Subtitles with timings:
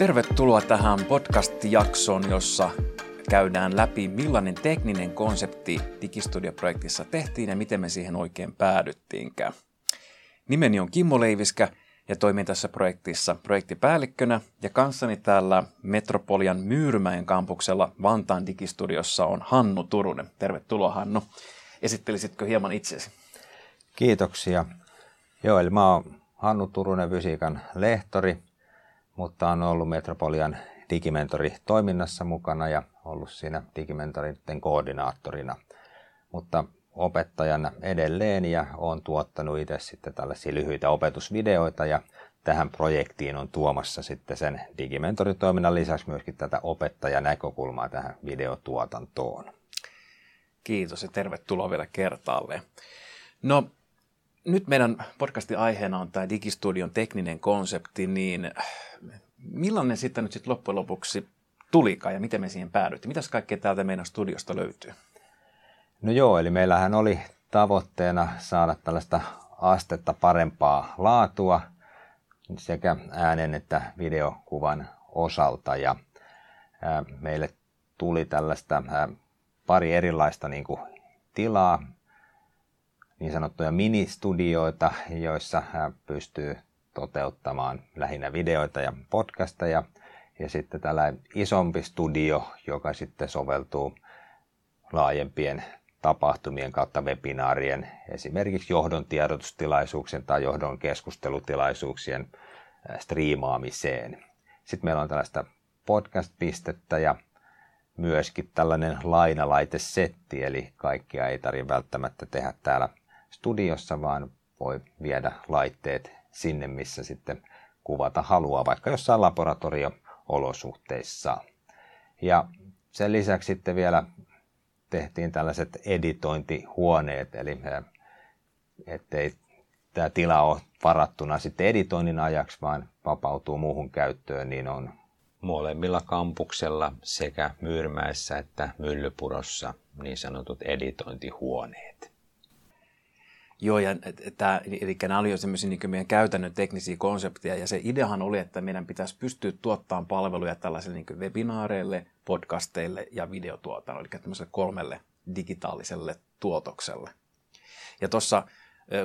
[0.00, 2.70] Tervetuloa tähän podcast-jaksoon, jossa
[3.30, 9.52] käydään läpi, millainen tekninen konsepti Digistudio-projektissa tehtiin ja miten me siihen oikein päädyttiinkään.
[10.48, 11.68] Nimeni on Kimmo Leiviskä
[12.08, 19.84] ja toimin tässä projektissa projektipäällikkönä ja kanssani täällä Metropolian Myyrmäen kampuksella Vantaan Digistudiossa on Hannu
[19.84, 20.30] Turunen.
[20.38, 21.22] Tervetuloa Hannu.
[21.82, 23.10] Esittelisitkö hieman itsesi?
[23.96, 24.64] Kiitoksia.
[25.42, 28.38] Joo, eli mä oon Hannu Turunen, fysiikan lehtori,
[29.20, 30.56] mutta on ollut Metropolian
[30.90, 35.56] digimentori toiminnassa mukana ja ollut siinä digimentoritten koordinaattorina.
[36.32, 42.02] Mutta opettajana edelleen ja olen tuottanut itse sitten tällaisia lyhyitä opetusvideoita ja
[42.44, 49.44] tähän projektiin on tuomassa sitten sen digimentoritoiminnan lisäksi myöskin tätä opettajanäkökulmaa tähän videotuotantoon.
[50.64, 52.62] Kiitos ja tervetuloa vielä kertaalleen.
[53.42, 53.70] No,
[54.44, 58.50] nyt meidän podcastin aiheena on tämä Digistudion tekninen konsepti, niin
[59.38, 61.28] millainen sitten nyt sitten loppujen lopuksi
[61.70, 63.10] tulikaan ja miten me siihen päädyttiin?
[63.10, 64.92] Mitäs kaikkea täältä meidän studiosta löytyy?
[66.02, 69.20] No joo, eli meillähän oli tavoitteena saada tällaista
[69.60, 71.60] astetta parempaa laatua
[72.58, 75.76] sekä äänen että videokuvan osalta.
[75.76, 75.96] Ja
[77.20, 77.50] meille
[77.98, 78.82] tuli tällaista
[79.66, 80.80] pari erilaista niin kuin,
[81.34, 81.82] tilaa,
[83.20, 85.62] niin sanottuja ministudioita, joissa
[86.06, 86.56] pystyy
[86.94, 89.82] toteuttamaan lähinnä videoita ja podcasteja.
[90.38, 93.94] Ja sitten tällainen isompi studio, joka sitten soveltuu
[94.92, 95.64] laajempien
[96.02, 102.28] tapahtumien kautta webinaarien, esimerkiksi johdon tiedotustilaisuuksien tai johdon keskustelutilaisuuksien
[102.98, 104.24] striimaamiseen.
[104.64, 105.44] Sitten meillä on tällaista
[105.86, 107.14] podcast-pistettä ja
[107.96, 112.88] myöskin tällainen lainalaitesetti, eli kaikkia ei tarvitse välttämättä tehdä täällä
[113.30, 114.30] studiossa, vaan
[114.60, 117.42] voi viedä laitteet sinne, missä sitten
[117.84, 121.36] kuvata haluaa, vaikka jossain laboratorio-olosuhteissa.
[122.22, 122.48] Ja
[122.90, 124.02] sen lisäksi sitten vielä
[124.90, 127.60] tehtiin tällaiset editointihuoneet, eli
[128.86, 129.34] ettei
[129.94, 134.92] tämä tila ole varattuna sitten editoinnin ajaksi, vaan vapautuu muuhun käyttöön, niin on
[135.40, 142.09] molemmilla kampuksella sekä Myyrmäessä että Myllypurossa niin sanotut editointihuoneet.
[143.62, 143.90] Joo, ja
[144.36, 148.38] tämä, eli nämä oli jo semmoisia niin meidän käytännön teknisiä konsepteja, ja se ideahan oli,
[148.38, 155.00] että meidän pitäisi pystyä tuottamaan palveluja tällaisille niin webinaareille, podcasteille ja videotuotannolle, eli tämmöiselle kolmelle
[155.36, 157.10] digitaaliselle tuotokselle.
[158.00, 158.42] Ja tuossa,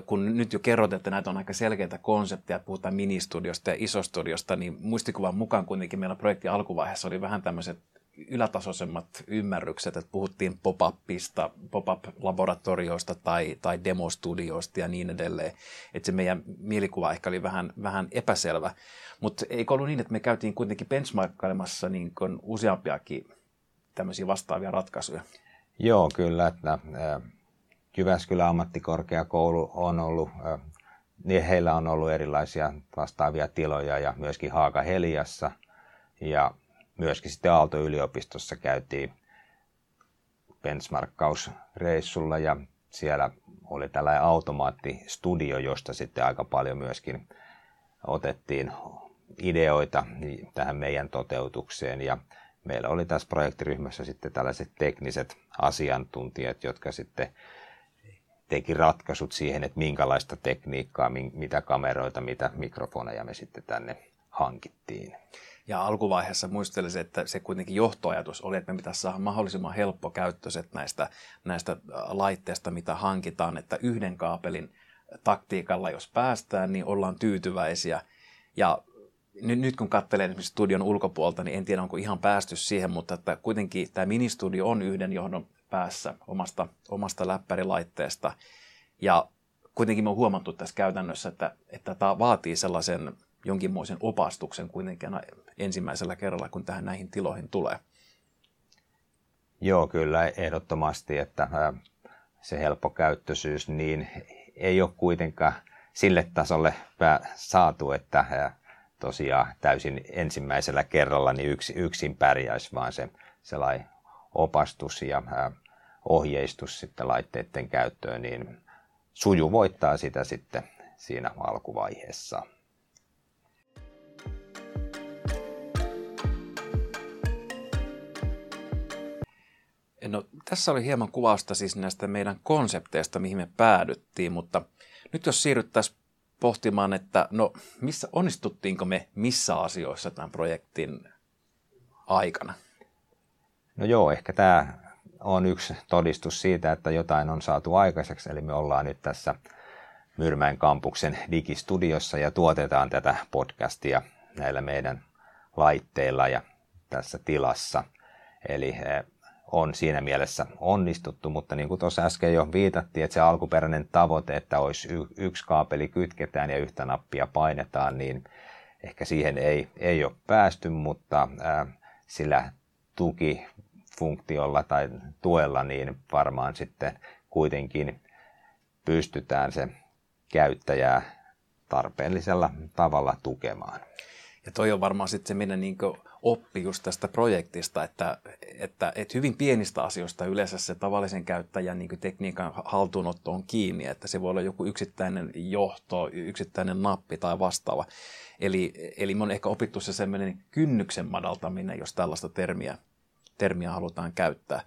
[0.06, 4.78] kun nyt jo kerrot, että näitä on aika selkeitä konsepteja, puhutaan ministudiosta ja isostudiosta, niin
[4.80, 7.80] muistikuvan mukaan kuitenkin meillä projektin alkuvaiheessa oli vähän tämmöiset
[8.18, 15.52] ylätasoisemmat ymmärrykset, että puhuttiin pop-upista, pop-up-laboratorioista tai, tai demostudioista ja niin edelleen.
[15.94, 18.72] Että se meidän mielikuva ehkä oli vähän, vähän epäselvä.
[19.20, 22.12] Mutta eikö ollut niin, että me käytiin kuitenkin benchmarkkailemassa niin
[22.42, 23.28] useampiakin
[23.96, 25.22] tämmöisiä vastaavia ratkaisuja?
[25.80, 26.48] Joo, kyllä.
[26.48, 26.80] Että,
[27.98, 30.30] Jyväskylän ammattikorkeakoulu on ollut,
[31.24, 35.52] niin heillä on ollut erilaisia vastaavia tiloja ja myöskin Haaka Heliassa.
[36.22, 36.52] Ja
[36.98, 39.14] myöskin sitten Aalto-yliopistossa käytiin
[40.62, 42.58] benchmarkkausreissulla ja
[42.90, 43.30] siellä
[43.70, 47.30] oli tällainen automaattistudio, josta sitten aika paljon myöskin
[48.08, 48.72] otettiin
[49.42, 50.06] ideoita
[50.54, 52.18] tähän meidän toteutukseen ja
[52.64, 57.34] meillä oli tässä projektiryhmässä sitten tällaiset tekniset asiantuntijat, jotka sitten
[58.48, 63.98] teki ratkaisut siihen, että minkälaista tekniikkaa, mitä kameroita, mitä mikrofoneja me sitten tänne
[64.30, 65.16] hankittiin.
[65.68, 71.10] Ja alkuvaiheessa muistelisin, että se kuitenkin johtoajatus oli, että me pitäisi saada mahdollisimman helppokäyttöiset näistä,
[71.44, 71.78] näistä
[72.08, 74.74] laitteista, mitä hankitaan, että yhden kaapelin
[75.24, 78.02] taktiikalla, jos päästään, niin ollaan tyytyväisiä.
[78.58, 78.84] Ja
[79.42, 83.14] nyt, nyt kun katselen esimerkiksi studion ulkopuolta, niin en tiedä, onko ihan päästy siihen, mutta
[83.14, 88.34] että kuitenkin tämä ministudio on yhden johdon päässä omasta, omasta läppärilaitteesta.
[89.02, 89.28] Ja
[89.76, 93.14] kuitenkin me on huomattu tässä käytännössä, että, että tämä vaatii sellaisen
[93.46, 95.10] jonkinmoisen opastuksen kuitenkin
[95.58, 97.80] ensimmäisellä kerralla, kun tähän näihin tiloihin tulee.
[99.62, 101.48] Joo, kyllä ehdottomasti, että
[102.42, 104.08] se helppokäyttöisyys niin
[104.56, 105.54] ei ole kuitenkaan
[105.94, 106.74] sille tasolle
[107.36, 108.52] saatu, että
[109.00, 113.10] tosiaan täysin ensimmäisellä kerralla niin yksi, yksin pärjäisi, vaan se
[113.44, 113.88] sellainen
[114.34, 115.22] opastus ja
[116.10, 118.58] ohjeistus sitten laitteiden käyttöön, niin
[119.14, 120.64] sujuvoittaa sitä sitten
[120.98, 122.42] siinä alkuvaiheessa.
[130.08, 134.62] No, tässä oli hieman kuvausta siis näistä meidän konsepteista, mihin me päädyttiin, mutta
[135.14, 135.98] nyt jos siirryttäisiin
[136.40, 141.10] pohtimaan, että no missä onnistuttiinko me missä asioissa tämän projektin
[142.08, 142.54] aikana?
[143.78, 144.74] No joo, ehkä tämä
[145.20, 149.36] on yksi todistus siitä, että jotain on saatu aikaiseksi, eli me ollaan nyt tässä
[150.18, 154.02] Myrmäen kampuksen digistudiossa ja tuotetaan tätä podcastia
[154.38, 155.04] näillä meidän
[155.58, 156.42] laitteilla ja
[156.90, 157.84] tässä tilassa.
[158.50, 159.04] Eli eh,
[159.52, 164.36] on siinä mielessä onnistuttu, mutta niin kuin tuossa äsken jo viitattiin, että se alkuperäinen tavoite,
[164.36, 164.88] että olisi
[165.18, 168.24] yksi kaapeli kytketään ja yhtä nappia painetaan, niin
[168.84, 171.66] ehkä siihen ei, ei ole päästy, mutta ää,
[172.08, 172.52] sillä
[172.96, 174.90] tukifunktiolla tai
[175.22, 177.00] tuella niin varmaan sitten
[177.30, 178.02] kuitenkin
[178.86, 179.68] pystytään se
[180.32, 181.02] käyttäjää
[181.70, 183.80] tarpeellisella tavalla tukemaan.
[184.46, 185.78] Ja toi on varmaan sitten se meidän niin
[186.22, 188.18] oppi just tästä projektista, että,
[188.60, 194.08] että, että hyvin pienistä asioista yleensä se tavallisen käyttäjän niin tekniikan haltuunotto on kiinni, että
[194.08, 197.86] se voi olla joku yksittäinen johto, yksittäinen nappi tai vastaava.
[198.40, 202.78] Eli, eli me on ehkä opittu se sellainen kynnyksen madaltaminen, jos tällaista termiä,
[203.38, 204.62] termiä halutaan käyttää.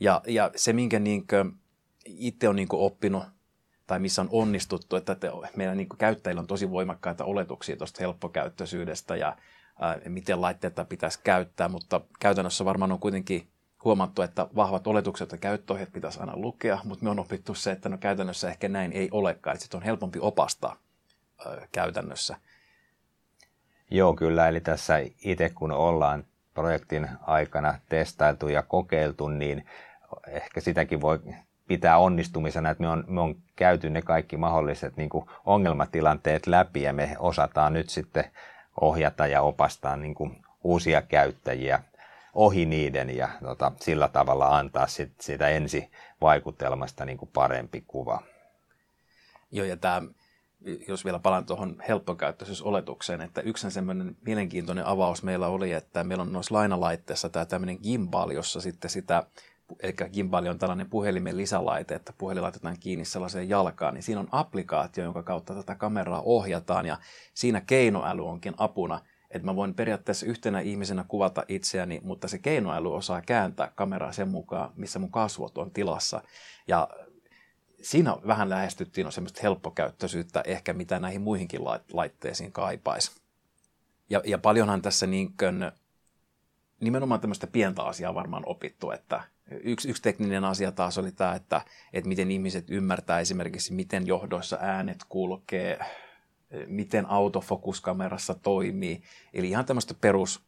[0.00, 1.24] Ja, ja se, minkä niin
[2.06, 3.24] itse on niin oppinut
[3.90, 9.16] tai missä on onnistuttu, että te, meidän niin käyttäjillä on tosi voimakkaita oletuksia tuosta helppokäyttöisyydestä
[9.16, 9.36] ja
[9.80, 13.48] ää, miten laitteita pitäisi käyttää, mutta käytännössä varmaan on kuitenkin
[13.84, 17.88] huomattu, että vahvat oletukset ja käyttöohjeet pitäisi aina lukea, mutta me on opittu se, että
[17.88, 20.76] no käytännössä ehkä näin ei olekaan, että on helpompi opastaa
[21.46, 22.36] ää, käytännössä.
[23.90, 24.48] Joo, kyllä.
[24.48, 24.94] Eli tässä
[25.24, 29.66] itse kun ollaan projektin aikana testailtu ja kokeiltu, niin
[30.26, 31.18] ehkä sitäkin voi
[31.70, 36.82] pitää onnistumisena, että me on, me on käyty ne kaikki mahdolliset niin kuin ongelmatilanteet läpi
[36.82, 38.24] ja me osataan nyt sitten
[38.80, 41.82] ohjata ja opastaa niin kuin uusia käyttäjiä
[42.34, 48.22] ohi niiden ja tota, sillä tavalla antaa sit, siitä ensivaikutelmasta niin kuin parempi kuva.
[49.52, 50.02] Joo, ja tämä,
[50.88, 56.32] jos vielä palaan tuohon helppokäyttöisyysoletukseen, että yksi semmoinen mielenkiintoinen avaus meillä oli, että meillä on
[56.32, 59.26] noissa lainalaitteissa tämä tämmöinen gimbal, jossa sitten sitä
[59.82, 64.28] eli gimbali on tällainen puhelimen lisälaite, että puhelin laitetaan kiinni sellaiseen jalkaan, niin siinä on
[64.32, 66.98] applikaatio, jonka kautta tätä kameraa ohjataan, ja
[67.34, 69.00] siinä keinoäly onkin apuna,
[69.30, 74.28] että mä voin periaatteessa yhtenä ihmisenä kuvata itseäni, mutta se keinoäly osaa kääntää kameraa sen
[74.28, 76.22] mukaan, missä mun kasvot on tilassa.
[76.68, 76.88] Ja
[77.82, 81.60] siinä vähän lähestyttiin on semmoista helppokäyttöisyyttä ehkä, mitä näihin muihinkin
[81.92, 83.20] laitteisiin kaipaisi.
[84.10, 85.72] Ja, ja paljonhan tässä niin kuin,
[86.80, 89.22] nimenomaan tämmöistä pientä asiaa varmaan opittu, että
[89.62, 91.60] Yksi, yksi tekninen asia taas oli tämä, että,
[91.92, 95.78] että miten ihmiset ymmärtää esimerkiksi, miten johdoissa äänet kulkee,
[96.66, 99.02] miten autofokuskamerassa toimii.
[99.34, 100.42] Eli ihan tämmöistä perus,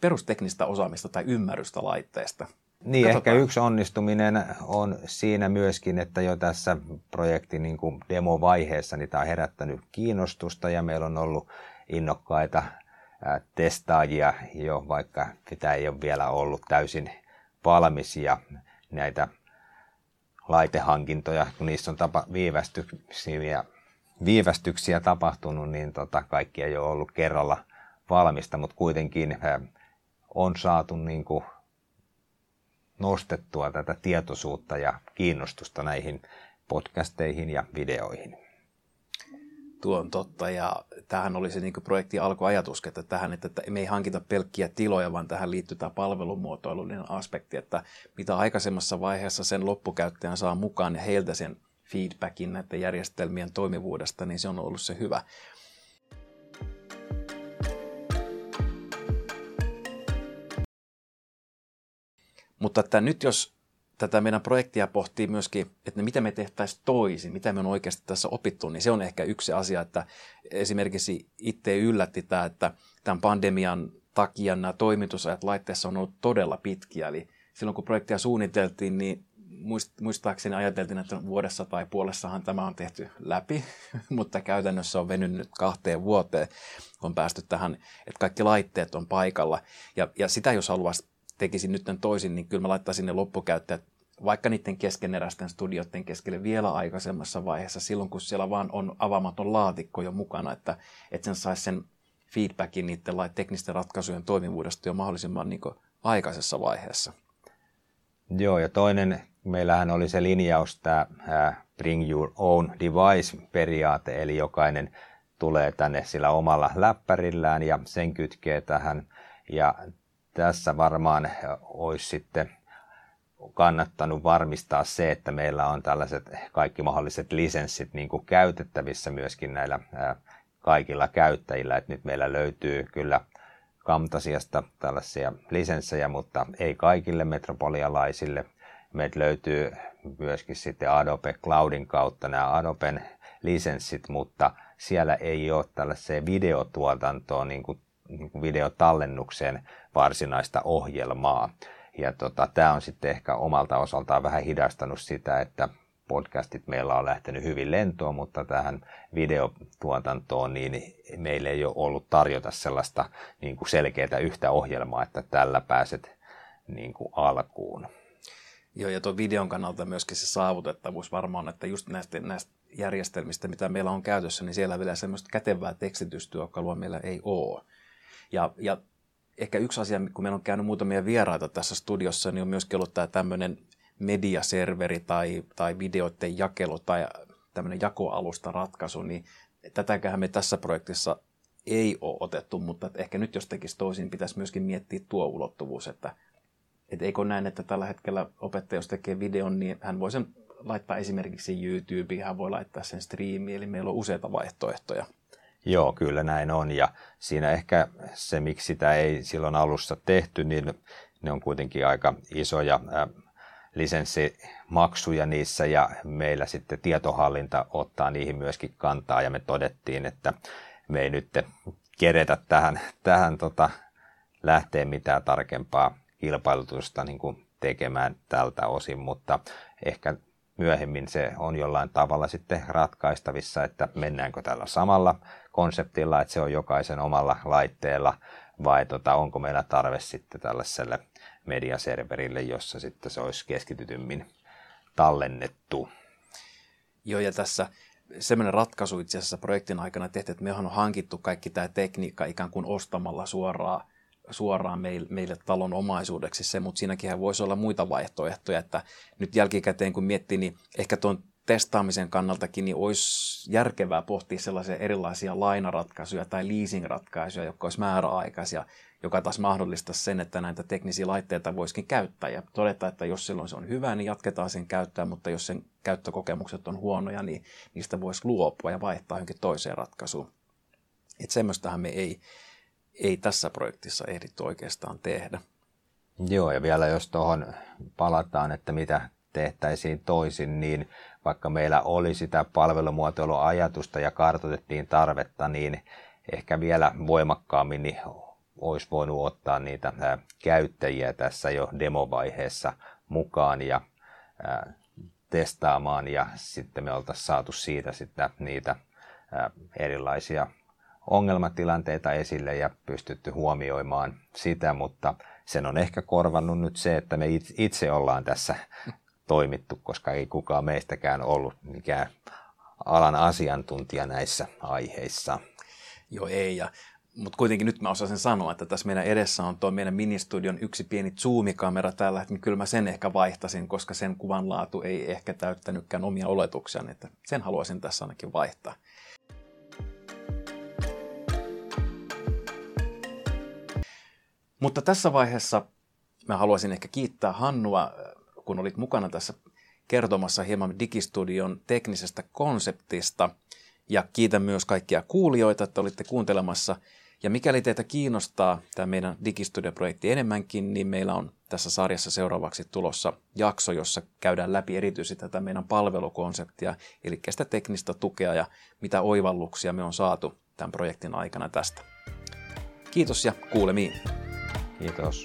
[0.00, 2.46] perusteknistä osaamista tai ymmärrystä laitteesta.
[2.84, 3.36] Niin, Katsotaan.
[3.36, 6.76] ehkä yksi onnistuminen on siinä myöskin, että jo tässä
[7.10, 11.48] projektin niin kuin demovaiheessa niin tämä on herättänyt kiinnostusta ja meillä on ollut
[11.88, 12.62] innokkaita
[13.54, 17.10] testaajia jo, vaikka sitä ei ole vielä ollut täysin
[17.64, 18.38] valmis ja
[18.90, 19.28] näitä
[20.48, 23.64] laitehankintoja, kun niissä on tapa, viivästyksiä,
[24.24, 27.64] viivästyksiä tapahtunut, niin tota, kaikki ei ole ollut kerralla
[28.10, 29.38] valmista, mutta kuitenkin
[30.34, 31.44] on saatu niin kuin
[32.98, 36.22] nostettua tätä tietoisuutta ja kiinnostusta näihin
[36.68, 38.49] podcasteihin ja videoihin.
[39.80, 40.76] Tuo on totta ja
[41.08, 45.28] tähän oli se niin projekti alkuajatus, että tähän, että me ei hankita pelkkiä tiloja, vaan
[45.28, 47.84] tähän liittyy tämä palvelumuotoilullinen aspekti, että
[48.16, 54.38] mitä aikaisemmassa vaiheessa sen loppukäyttäjän saa mukaan ja heiltä sen feedbackin näiden järjestelmien toimivuudesta, niin
[54.38, 55.22] se on ollut se hyvä.
[62.58, 63.59] Mutta että nyt jos
[64.00, 68.28] tätä meidän projektia pohtii myöskin, että mitä me tehtäisiin toisin, mitä me on oikeasti tässä
[68.28, 70.06] opittu, niin se on ehkä yksi asia, että
[70.50, 77.08] esimerkiksi itse yllätti tämä, että tämän pandemian takia nämä toimitusajat laitteessa on ollut todella pitkiä,
[77.08, 79.24] eli silloin kun projektia suunniteltiin, niin
[80.00, 83.64] muistaakseni ajateltiin, että vuodessa tai puolessahan tämä on tehty läpi,
[84.10, 86.48] mutta käytännössä on venynyt kahteen vuoteen,
[87.02, 87.74] on päästy tähän,
[88.06, 89.62] että kaikki laitteet on paikalla.
[89.96, 91.09] Ja, ja sitä jos haluaisi
[91.40, 93.82] tekisin nyt toisin, niin kyllä mä laittaisin ne loppukäyttäjät
[94.24, 100.02] vaikka niiden keskeneräisten studioiden keskelle vielä aikaisemmassa vaiheessa, silloin kun siellä vaan on avaamaton laatikko
[100.02, 100.76] jo mukana, että,
[101.12, 101.84] että sen saisi sen
[102.34, 105.60] feedbackin niiden teknisten ratkaisujen toimivuudesta jo mahdollisimman niin
[106.02, 107.12] aikaisessa vaiheessa.
[108.30, 111.06] Joo, ja toinen, meillähän oli se linjaus, tämä
[111.76, 114.96] bring your own device-periaate, eli jokainen
[115.38, 119.06] tulee tänne sillä omalla läppärillään ja sen kytkee tähän.
[119.52, 119.74] Ja
[120.34, 122.50] tässä varmaan olisi sitten
[123.54, 129.78] kannattanut varmistaa se, että meillä on tällaiset kaikki mahdolliset lisenssit niin kuin käytettävissä myöskin näillä
[130.60, 131.76] kaikilla käyttäjillä.
[131.76, 133.20] että nyt meillä löytyy kyllä
[133.84, 138.44] Camtasiasta tällaisia lisenssejä, mutta ei kaikille metropolialaisille.
[138.92, 139.72] Meiltä löytyy
[140.18, 143.02] myöskin sitten Adobe Cloudin kautta nämä Adoben
[143.42, 151.50] lisenssit, mutta siellä ei ole tällaiseen videotuotantoon, niin kuin, niin kuin videotallennukseen varsinaista ohjelmaa.
[151.98, 155.68] Ja tota, tämä on sitten ehkä omalta osaltaan vähän hidastanut sitä, että
[156.08, 162.50] podcastit meillä on lähtenyt hyvin lentoon, mutta tähän videotuotantoon niin meillä ei ole ollut tarjota
[162.50, 166.10] sellaista niin kuin selkeää yhtä ohjelmaa, että tällä pääset
[166.68, 167.86] niin kuin alkuun.
[168.74, 173.68] Joo, ja tuon videon kannalta myöskin se saavutettavuus varmaan, että just näistä, näistä järjestelmistä, mitä
[173.68, 177.64] meillä on käytössä, niin siellä vielä semmoista kätevää tekstitystyökalua meillä ei ole.
[178.32, 178.76] Ja, ja
[179.40, 182.94] ehkä yksi asia, kun meillä on käynyt muutamia vieraita tässä studiossa, niin on myöskin ollut
[182.94, 183.58] tämä tämmöinen
[183.98, 187.06] mediaserveri tai, tai videoiden jakelu tai
[187.54, 189.24] tämmöinen jakoalusta ratkaisu, niin
[189.74, 191.16] tätäkään me tässä projektissa
[191.66, 196.16] ei ole otettu, mutta ehkä nyt jos tekisi toisin, pitäisi myöskin miettiä tuo ulottuvuus, että
[196.88, 200.26] et eikö näin, että tällä hetkellä opettaja, jos tekee videon, niin hän voi sen
[200.58, 205.06] laittaa esimerkiksi YouTubeen, hän voi laittaa sen striimiin, eli meillä on useita vaihtoehtoja.
[205.64, 206.70] Joo, kyllä näin on.
[206.70, 206.88] Ja
[207.18, 210.74] siinä ehkä se, miksi sitä ei silloin alussa tehty, niin
[211.22, 212.80] ne on kuitenkin aika isoja
[213.74, 215.66] lisenssimaksuja niissä.
[215.66, 219.22] Ja meillä sitten tietohallinta ottaa niihin myöskin kantaa.
[219.22, 220.32] Ja me todettiin, että
[220.88, 221.28] me ei nyt
[221.98, 223.70] keretä tähän, tähän tota,
[224.42, 229.38] lähteä mitään tarkempaa kilpailutusta niin kuin tekemään tältä osin, mutta
[229.84, 230.14] ehkä
[230.60, 235.14] myöhemmin se on jollain tavalla sitten ratkaistavissa, että mennäänkö tällä samalla
[235.52, 238.14] konseptilla, että se on jokaisen omalla laitteella,
[238.64, 240.98] vai tota, onko meillä tarve sitten tällaiselle
[241.46, 244.26] mediaserverille, jossa sitten se olisi keskitytymmin
[244.96, 245.88] tallennettu.
[247.04, 247.66] Joo, ja tässä
[248.18, 252.50] semmoinen ratkaisu itse asiassa projektin aikana tehty, että mehän on hankittu kaikki tämä tekniikka ikään
[252.50, 253.86] kuin ostamalla suoraan,
[254.30, 258.82] suoraan meille, meille talon omaisuudeksi se, mutta siinäkin voisi olla muita vaihtoehtoja, että
[259.18, 265.40] nyt jälkikäteen kun miettii, niin ehkä tuon testaamisen kannaltakin niin olisi järkevää pohtia sellaisia erilaisia
[265.40, 268.66] lainaratkaisuja tai leasing-ratkaisuja, jotka olisi määräaikaisia,
[269.02, 273.48] joka taas mahdollistaa sen, että näitä teknisiä laitteita voisikin käyttää ja todeta, että jos silloin
[273.48, 277.44] se on hyvä, niin jatketaan sen käyttöä, mutta jos sen käyttökokemukset on huonoja, niin
[277.74, 280.32] niistä voisi luopua ja vaihtaa johonkin toiseen ratkaisuun.
[281.20, 282.20] Että semmoistahan me ei,
[283.00, 285.40] ei tässä projektissa ehditty oikeastaan tehdä.
[286.28, 287.46] Joo, ja vielä jos tuohon
[287.96, 290.88] palataan, että mitä tehtäisiin toisin, niin
[291.24, 295.82] vaikka meillä oli sitä palvelumuotoiluajatusta ja kartoitettiin tarvetta, niin
[296.32, 297.98] ehkä vielä voimakkaammin niin
[298.60, 299.92] olisi voinut ottaa niitä
[300.42, 302.72] käyttäjiä tässä jo demovaiheessa
[303.08, 303.80] mukaan ja
[305.30, 308.76] testaamaan ja sitten me oltaisiin saatu siitä sitten niitä
[309.78, 310.46] erilaisia
[311.10, 315.14] ongelmatilanteita esille ja pystytty huomioimaan sitä, mutta
[315.46, 317.26] sen on ehkä korvannut nyt se, että me
[317.58, 318.54] itse ollaan tässä
[319.26, 322.06] toimittu, koska ei kukaan meistäkään ollut mikään
[322.84, 325.40] alan asiantuntija näissä aiheissa.
[326.10, 326.56] Joo, ei.
[326.56, 326.70] Ja,
[327.16, 330.84] mutta kuitenkin nyt mä osasin sanoa, että tässä meidän edessä on tuo meidän ministudion yksi
[330.84, 335.34] pieni zoomikamera tällä, että kyllä mä sen ehkä vaihtasin, koska sen kuvan laatu ei ehkä
[335.34, 338.74] täyttänytkään omia oletuksia, että sen haluaisin tässä ainakin vaihtaa.
[344.60, 345.66] Mutta tässä vaiheessa
[346.28, 347.92] mä haluaisin ehkä kiittää Hannua
[348.50, 349.34] kun olit mukana tässä
[349.88, 353.30] kertomassa hieman Digistudion teknisestä konseptista.
[353.88, 356.76] Ja kiitän myös kaikkia kuulijoita, että olitte kuuntelemassa.
[357.22, 363.12] Ja mikäli teitä kiinnostaa tämä meidän Digistudio-projekti enemmänkin, niin meillä on tässä sarjassa seuraavaksi tulossa
[363.34, 366.74] jakso, jossa käydään läpi erityisesti tätä meidän palvelukonseptia,
[367.04, 368.46] eli sitä teknistä tukea ja
[368.80, 371.82] mitä oivalluksia me on saatu tämän projektin aikana tästä.
[372.90, 373.92] Kiitos ja kuulemiin.
[374.86, 375.24] этаж.